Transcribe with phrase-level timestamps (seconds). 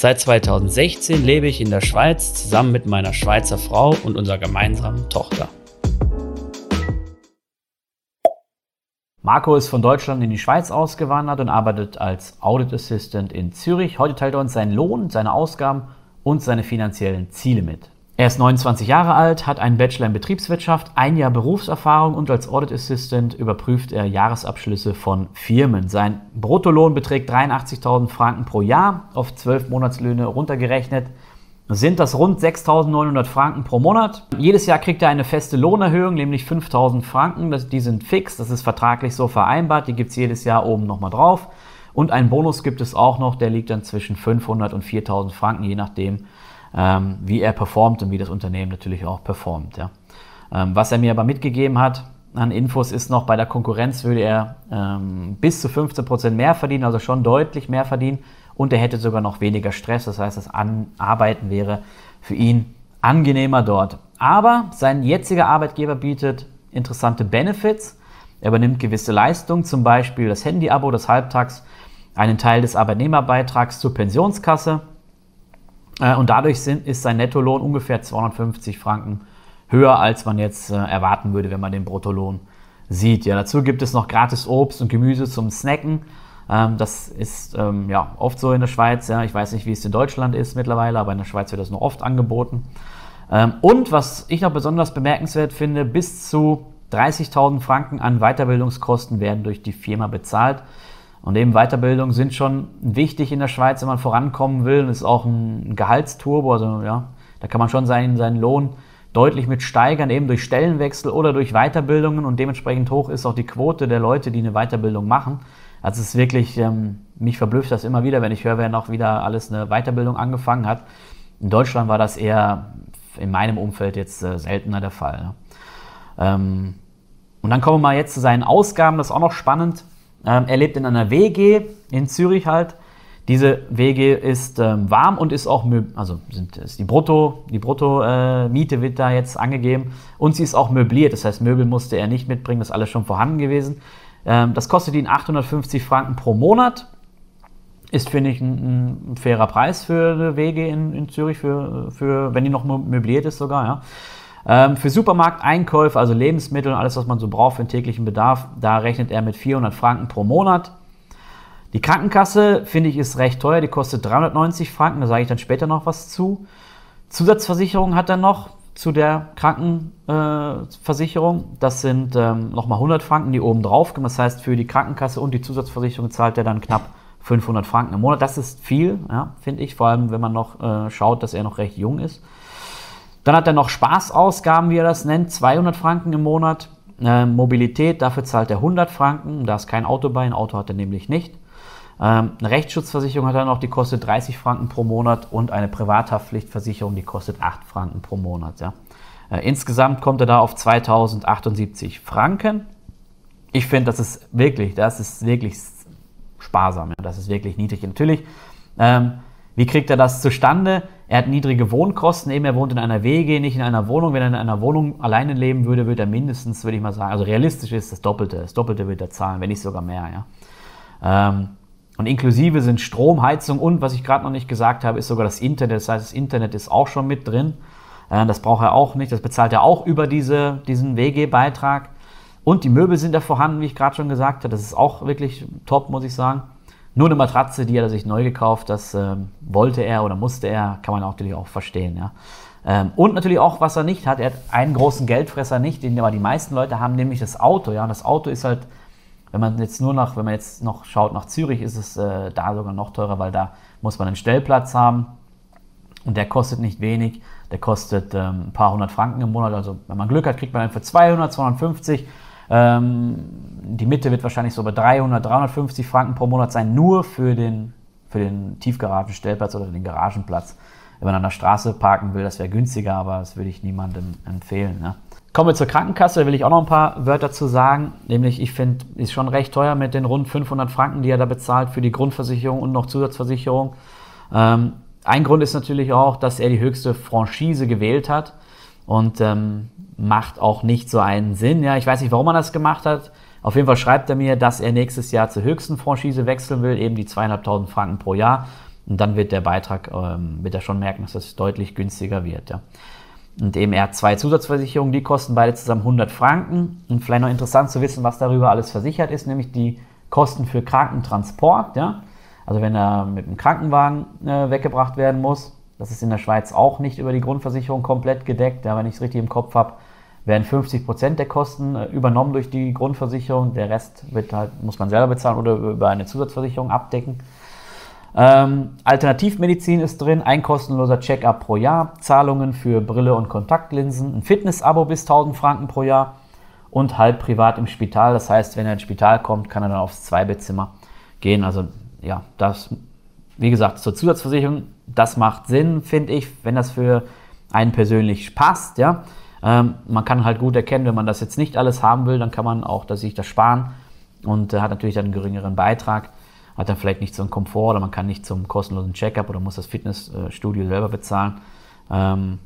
[0.00, 5.08] Seit 2016 lebe ich in der Schweiz zusammen mit meiner Schweizer Frau und unserer gemeinsamen
[5.10, 5.48] Tochter.
[9.22, 13.98] Marco ist von Deutschland in die Schweiz ausgewandert und arbeitet als Audit Assistant in Zürich.
[13.98, 15.88] Heute teilt er uns seinen Lohn, seine Ausgaben
[16.22, 17.90] und seine finanziellen Ziele mit.
[18.20, 22.48] Er ist 29 Jahre alt, hat einen Bachelor in Betriebswirtschaft, ein Jahr Berufserfahrung und als
[22.48, 25.88] Audit Assistant überprüft er Jahresabschlüsse von Firmen.
[25.88, 31.06] Sein Bruttolohn beträgt 83.000 Franken pro Jahr, auf 12 Monatslöhne runtergerechnet
[31.68, 34.26] sind das rund 6.900 Franken pro Monat.
[34.36, 37.54] Jedes Jahr kriegt er eine feste Lohnerhöhung, nämlich 5.000 Franken.
[37.70, 39.86] die sind fix, das ist vertraglich so vereinbart.
[39.86, 41.48] Die gibt es jedes Jahr oben nochmal drauf.
[41.92, 45.64] Und einen Bonus gibt es auch noch, der liegt dann zwischen 500 und 4.000 Franken,
[45.64, 46.24] je nachdem,
[46.74, 49.76] ähm, wie er performt und wie das Unternehmen natürlich auch performt.
[49.76, 49.90] Ja.
[50.52, 54.20] Ähm, was er mir aber mitgegeben hat an Infos ist noch, bei der Konkurrenz würde
[54.20, 58.18] er ähm, bis zu 15% mehr verdienen, also schon deutlich mehr verdienen
[58.54, 60.04] und er hätte sogar noch weniger Stress.
[60.04, 60.50] Das heißt, das
[60.98, 61.82] Arbeiten wäre
[62.20, 63.98] für ihn angenehmer dort.
[64.18, 67.98] Aber sein jetziger Arbeitgeber bietet interessante Benefits.
[68.40, 71.64] Er übernimmt gewisse Leistungen, zum Beispiel das Handy-Abo, das Halbtags,
[72.14, 74.82] einen Teil des Arbeitnehmerbeitrags zur Pensionskasse
[76.00, 79.20] äh, und dadurch sind, ist sein Nettolohn ungefähr 250 Franken
[79.68, 82.40] höher, als man jetzt äh, erwarten würde, wenn man den Bruttolohn
[82.88, 83.26] sieht.
[83.26, 86.02] Ja, dazu gibt es noch gratis Obst und Gemüse zum Snacken.
[86.48, 89.08] Ähm, das ist ähm, ja, oft so in der Schweiz.
[89.08, 89.24] Ja.
[89.24, 91.70] Ich weiß nicht, wie es in Deutschland ist mittlerweile, aber in der Schweiz wird das
[91.70, 92.64] noch oft angeboten.
[93.30, 99.44] Ähm, und was ich noch besonders bemerkenswert finde, bis zu 30.000 Franken an Weiterbildungskosten werden
[99.44, 100.62] durch die Firma bezahlt.
[101.22, 104.80] Und eben Weiterbildung sind schon wichtig in der Schweiz, wenn man vorankommen will.
[104.80, 106.52] Und ist auch ein Gehaltsturbo.
[106.52, 107.08] Also ja,
[107.40, 108.70] da kann man schon seinen, seinen Lohn
[109.12, 112.24] deutlich mit steigern, eben durch Stellenwechsel oder durch Weiterbildungen.
[112.24, 115.40] Und dementsprechend hoch ist auch die Quote der Leute, die eine Weiterbildung machen.
[115.82, 118.88] Also es ist wirklich, ähm, mich verblüfft das immer wieder, wenn ich höre, wer noch
[118.88, 120.82] wieder alles eine Weiterbildung angefangen hat.
[121.40, 122.74] In Deutschland war das eher
[123.16, 125.22] in meinem Umfeld jetzt äh, seltener der Fall.
[125.22, 125.34] Ne?
[126.18, 126.74] Ähm,
[127.40, 129.84] und dann kommen wir mal jetzt zu seinen Ausgaben, das ist auch noch spannend.
[130.24, 132.74] Ähm, er lebt in einer WG in Zürich halt.
[133.28, 138.76] Diese WG ist ähm, warm und ist auch, also sind, ist die Brutto, die Brutto-Miete
[138.76, 141.12] äh, wird da jetzt angegeben und sie ist auch möbliert.
[141.12, 143.82] Das heißt, Möbel musste er nicht mitbringen, das ist alles schon vorhanden gewesen.
[144.24, 146.86] Ähm, das kostet ihn 850 Franken pro Monat.
[147.90, 152.34] Ist, finde ich, ein, ein, fairer Preis für eine WG in, in Zürich, für, für,
[152.34, 153.82] wenn die noch möbliert ist sogar, ja.
[154.50, 158.46] Ähm, für Supermarkteinkäufe, also Lebensmittel und alles, was man so braucht für den täglichen Bedarf,
[158.58, 160.72] da rechnet er mit 400 Franken pro Monat.
[161.74, 163.60] Die Krankenkasse, finde ich, ist recht teuer.
[163.60, 165.02] Die kostet 390 Franken.
[165.02, 166.46] Da sage ich dann später noch was zu.
[167.10, 171.40] Zusatzversicherung hat er noch zu der Krankenversicherung.
[171.40, 174.04] Äh, das sind ähm, nochmal 100 Franken, die oben drauf kommen.
[174.04, 176.88] Das heißt, für die Krankenkasse und die Zusatzversicherung zahlt er dann knapp
[177.20, 178.22] 500 Franken im Monat.
[178.22, 181.42] Das ist viel, ja, finde ich, vor allem wenn man noch äh, schaut, dass er
[181.42, 182.22] noch recht jung ist.
[183.28, 186.70] Dann hat er noch Spaßausgaben, wie er das nennt, 200 Franken im Monat.
[186.98, 189.44] Äh, Mobilität, dafür zahlt er 100 Franken.
[189.44, 191.34] Da ist kein Auto bei, ein Auto hat er nämlich nicht.
[192.00, 196.94] Ähm, eine Rechtsschutzversicherung hat er noch, die kostet 30 Franken pro Monat und eine Privathaftpflichtversicherung,
[196.94, 198.60] die kostet 8 Franken pro Monat.
[198.60, 198.72] Ja.
[199.28, 202.64] Äh, insgesamt kommt er da auf 2078 Franken.
[203.52, 205.58] Ich finde, das ist wirklich, das ist wirklich
[206.38, 206.88] sparsam.
[206.88, 206.94] Ja.
[207.02, 207.82] Das ist wirklich niedrig.
[207.82, 208.24] Natürlich,
[208.78, 209.18] ähm,
[209.58, 210.84] wie kriegt er das zustande?
[211.08, 214.12] Er hat niedrige Wohnkosten, eben er wohnt in einer WG, nicht in einer Wohnung.
[214.12, 217.10] Wenn er in einer Wohnung alleine leben würde, würde er mindestens, würde ich mal sagen,
[217.10, 218.36] also realistisch ist das Doppelte.
[218.36, 220.24] Das Doppelte wird er zahlen, wenn nicht sogar mehr.
[221.02, 221.28] Ja.
[221.30, 221.48] Ähm,
[221.96, 225.24] und inklusive sind Strom, Heizung und, was ich gerade noch nicht gesagt habe, ist sogar
[225.24, 225.78] das Internet.
[225.78, 227.54] Das heißt, das Internet ist auch schon mit drin.
[228.10, 229.10] Äh, das braucht er auch nicht.
[229.10, 231.88] Das bezahlt er auch über diese, diesen WG-Beitrag.
[232.44, 234.52] Und die Möbel sind da vorhanden, wie ich gerade schon gesagt habe.
[234.52, 236.42] Das ist auch wirklich top, muss ich sagen.
[236.94, 240.48] Nur eine Matratze, die hat er sich neu gekauft, das äh, wollte er oder musste
[240.48, 241.96] er, kann man natürlich auch verstehen.
[241.96, 242.12] Ja.
[242.66, 245.98] Ähm, und natürlich auch, was er nicht hat, er hat einen großen Geldfresser nicht, den
[245.98, 247.72] aber die meisten Leute haben, nämlich das Auto.
[247.72, 247.82] Ja.
[247.84, 248.66] Und das Auto ist halt,
[249.30, 252.30] wenn man jetzt nur nach, wenn man jetzt noch schaut nach Zürich, ist es äh,
[252.32, 255.06] da sogar noch teurer, weil da muss man einen Stellplatz haben
[256.04, 257.22] und der kostet nicht wenig.
[257.50, 259.54] Der kostet ähm, ein paar hundert Franken im Monat.
[259.54, 262.08] Also wenn man Glück hat, kriegt man einen für 200, 250 ähm,
[262.50, 267.74] die Mitte wird wahrscheinlich so bei 300, 350 Franken pro Monat sein, nur für den,
[268.08, 270.56] für den Tiefgaragenstellplatz oder den Garagenplatz.
[270.98, 274.14] Wenn man an der Straße parken will, das wäre günstiger, aber das würde ich niemandem
[274.26, 274.80] empfehlen.
[274.80, 274.96] Ne?
[275.32, 277.92] Kommen wir zur Krankenkasse, da will ich auch noch ein paar Wörter zu sagen.
[278.08, 281.26] Nämlich, ich finde, ist schon recht teuer mit den rund 500 Franken, die er da
[281.26, 283.74] bezahlt für die Grundversicherung und noch Zusatzversicherung.
[284.32, 284.72] Ähm,
[285.04, 288.32] ein Grund ist natürlich auch, dass er die höchste Franchise gewählt hat
[288.86, 289.68] und ähm,
[289.98, 291.62] macht auch nicht so einen Sinn.
[291.62, 293.10] Ja, ich weiß nicht, warum er das gemacht hat.
[293.42, 296.78] Auf jeden Fall schreibt er mir, dass er nächstes Jahr zur höchsten Franchise wechseln will,
[296.78, 298.48] eben die zweieinhalbtausend Franken pro Jahr.
[298.86, 302.50] Und dann wird der Beitrag, ähm, wird er schon merken, dass das deutlich günstiger wird.
[302.50, 302.60] Ja.
[303.40, 306.84] Und eben er hat zwei Zusatzversicherungen, die kosten beide zusammen 100 Franken.
[306.88, 309.78] Und vielleicht noch interessant zu wissen, was darüber alles versichert ist, nämlich die
[310.10, 311.76] Kosten für Krankentransport.
[311.76, 312.02] Ja.
[312.46, 316.52] Also wenn er mit einem Krankenwagen äh, weggebracht werden muss, das ist in der Schweiz
[316.52, 318.64] auch nicht über die Grundversicherung komplett gedeckt.
[318.64, 319.74] Ja, wenn ich es richtig im Kopf habe,
[320.24, 323.54] werden 50 Prozent der Kosten äh, übernommen durch die Grundversicherung.
[323.54, 327.18] Der Rest wird halt, muss man selber bezahlen oder über eine Zusatzversicherung abdecken.
[328.14, 334.22] Ähm, Alternativmedizin ist drin, ein kostenloser Check-up pro Jahr, Zahlungen für Brille und Kontaktlinsen, ein
[334.22, 336.16] Fitness-Abo bis 1000 Franken pro Jahr
[336.70, 338.12] und halb privat im Spital.
[338.14, 340.74] Das heißt, wenn er ins Spital kommt, kann er dann aufs Zweibettzimmer
[341.20, 341.44] gehen.
[341.44, 341.68] Also
[342.00, 342.74] ja, das,
[343.36, 347.04] wie gesagt, zur Zusatzversicherung, das macht Sinn, finde ich, wenn das für
[347.50, 348.78] einen persönlich passt.
[348.78, 349.04] Ja,
[349.42, 352.30] ähm, man kann halt gut erkennen, wenn man das jetzt nicht alles haben will, dann
[352.30, 353.70] kann man auch dass sich das sparen
[354.24, 356.10] und äh, hat natürlich dann einen geringeren Beitrag,
[356.56, 359.40] hat dann vielleicht nicht so einen Komfort oder man kann nicht zum kostenlosen Checkup oder
[359.40, 361.40] muss das Fitnessstudio selber bezahlen.
[361.90, 362.38] Ähm,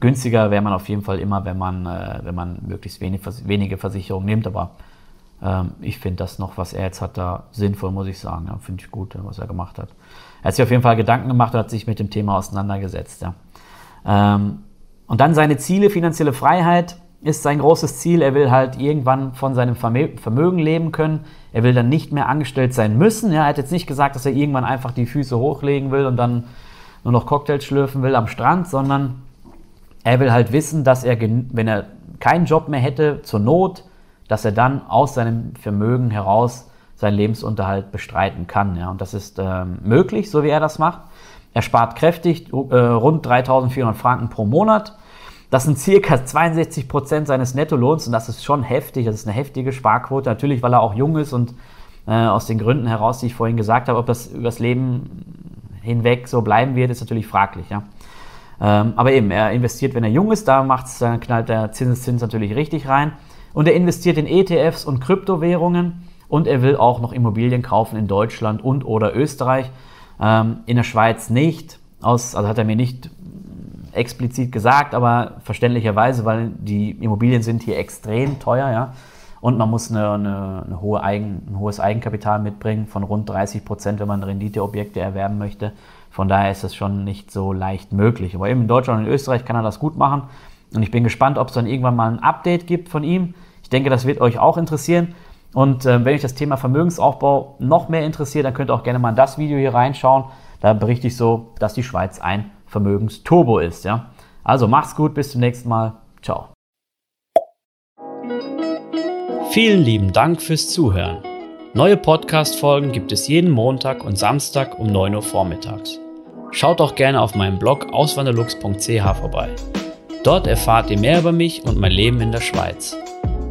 [0.00, 3.76] günstiger wäre man auf jeden Fall immer, wenn man, äh, wenn man möglichst wenig, wenige
[3.76, 4.70] Versicherungen nimmt, aber
[5.42, 8.46] ähm, ich finde das noch, was er jetzt hat, da sinnvoll, muss ich sagen.
[8.48, 9.90] Ja, finde ich gut, was er gemacht hat.
[10.44, 13.22] Er hat sich auf jeden Fall Gedanken gemacht und hat sich mit dem Thema auseinandergesetzt.
[13.22, 13.34] Ja.
[14.06, 14.58] Ähm,
[15.06, 18.20] und dann seine Ziele, finanzielle Freiheit ist sein großes Ziel.
[18.20, 21.20] Er will halt irgendwann von seinem Vermögen leben können.
[21.54, 23.32] Er will dann nicht mehr angestellt sein müssen.
[23.32, 26.18] Ja, er hat jetzt nicht gesagt, dass er irgendwann einfach die Füße hochlegen will und
[26.18, 26.44] dann
[27.04, 29.22] nur noch Cocktails schlürfen will am Strand, sondern
[30.04, 31.86] er will halt wissen, dass er, wenn er
[32.20, 33.84] keinen Job mehr hätte, zur Not,
[34.28, 38.76] dass er dann aus seinem Vermögen heraus seinen Lebensunterhalt bestreiten kann.
[38.76, 38.90] Ja.
[38.90, 41.00] Und das ist ähm, möglich, so wie er das macht.
[41.52, 44.96] Er spart kräftig, äh, rund 3400 Franken pro Monat.
[45.50, 49.06] Das sind circa 62 Prozent seines Nettolohns und das ist schon heftig.
[49.06, 50.28] Das ist eine heftige Sparquote.
[50.28, 51.54] Natürlich, weil er auch jung ist und
[52.06, 55.24] äh, aus den Gründen heraus, die ich vorhin gesagt habe, ob das übers Leben
[55.82, 57.68] hinweg so bleiben wird, ist natürlich fraglich.
[57.70, 57.84] Ja.
[58.60, 62.20] Ähm, aber eben, er investiert, wenn er jung ist, da macht's, dann knallt der Zinseszins
[62.20, 63.12] natürlich richtig rein.
[63.52, 66.02] Und er investiert in ETFs und Kryptowährungen
[66.34, 69.70] und er will auch noch Immobilien kaufen in Deutschland und oder Österreich.
[70.20, 71.78] Ähm, in der Schweiz nicht.
[72.02, 73.08] Aus, also hat er mir nicht
[73.92, 78.94] explizit gesagt, aber verständlicherweise, weil die Immobilien sind hier extrem teuer, ja.
[79.40, 83.64] Und man muss eine, eine, eine hohe Eigen, ein hohes Eigenkapital mitbringen von rund 30
[83.64, 85.70] Prozent, wenn man Renditeobjekte erwerben möchte.
[86.10, 88.34] Von daher ist das schon nicht so leicht möglich.
[88.34, 90.22] Aber eben in Deutschland und in Österreich kann er das gut machen.
[90.74, 93.34] Und ich bin gespannt, ob es dann irgendwann mal ein Update gibt von ihm.
[93.62, 95.14] Ich denke, das wird euch auch interessieren.
[95.54, 98.98] Und äh, wenn euch das Thema Vermögensaufbau noch mehr interessiert, dann könnt ihr auch gerne
[98.98, 100.24] mal in das Video hier reinschauen.
[100.60, 103.84] Da berichte ich so, dass die Schweiz ein Vermögensturbo ist.
[103.84, 104.10] Ja?
[104.42, 105.94] Also macht's gut, bis zum nächsten Mal.
[106.22, 106.48] Ciao.
[109.50, 111.18] Vielen lieben Dank fürs Zuhören.
[111.74, 116.00] Neue Podcast-Folgen gibt es jeden Montag und Samstag um 9 Uhr vormittags.
[116.50, 119.50] Schaut auch gerne auf meinem Blog auswanderlux.ch vorbei.
[120.24, 122.96] Dort erfahrt ihr mehr über mich und mein Leben in der Schweiz.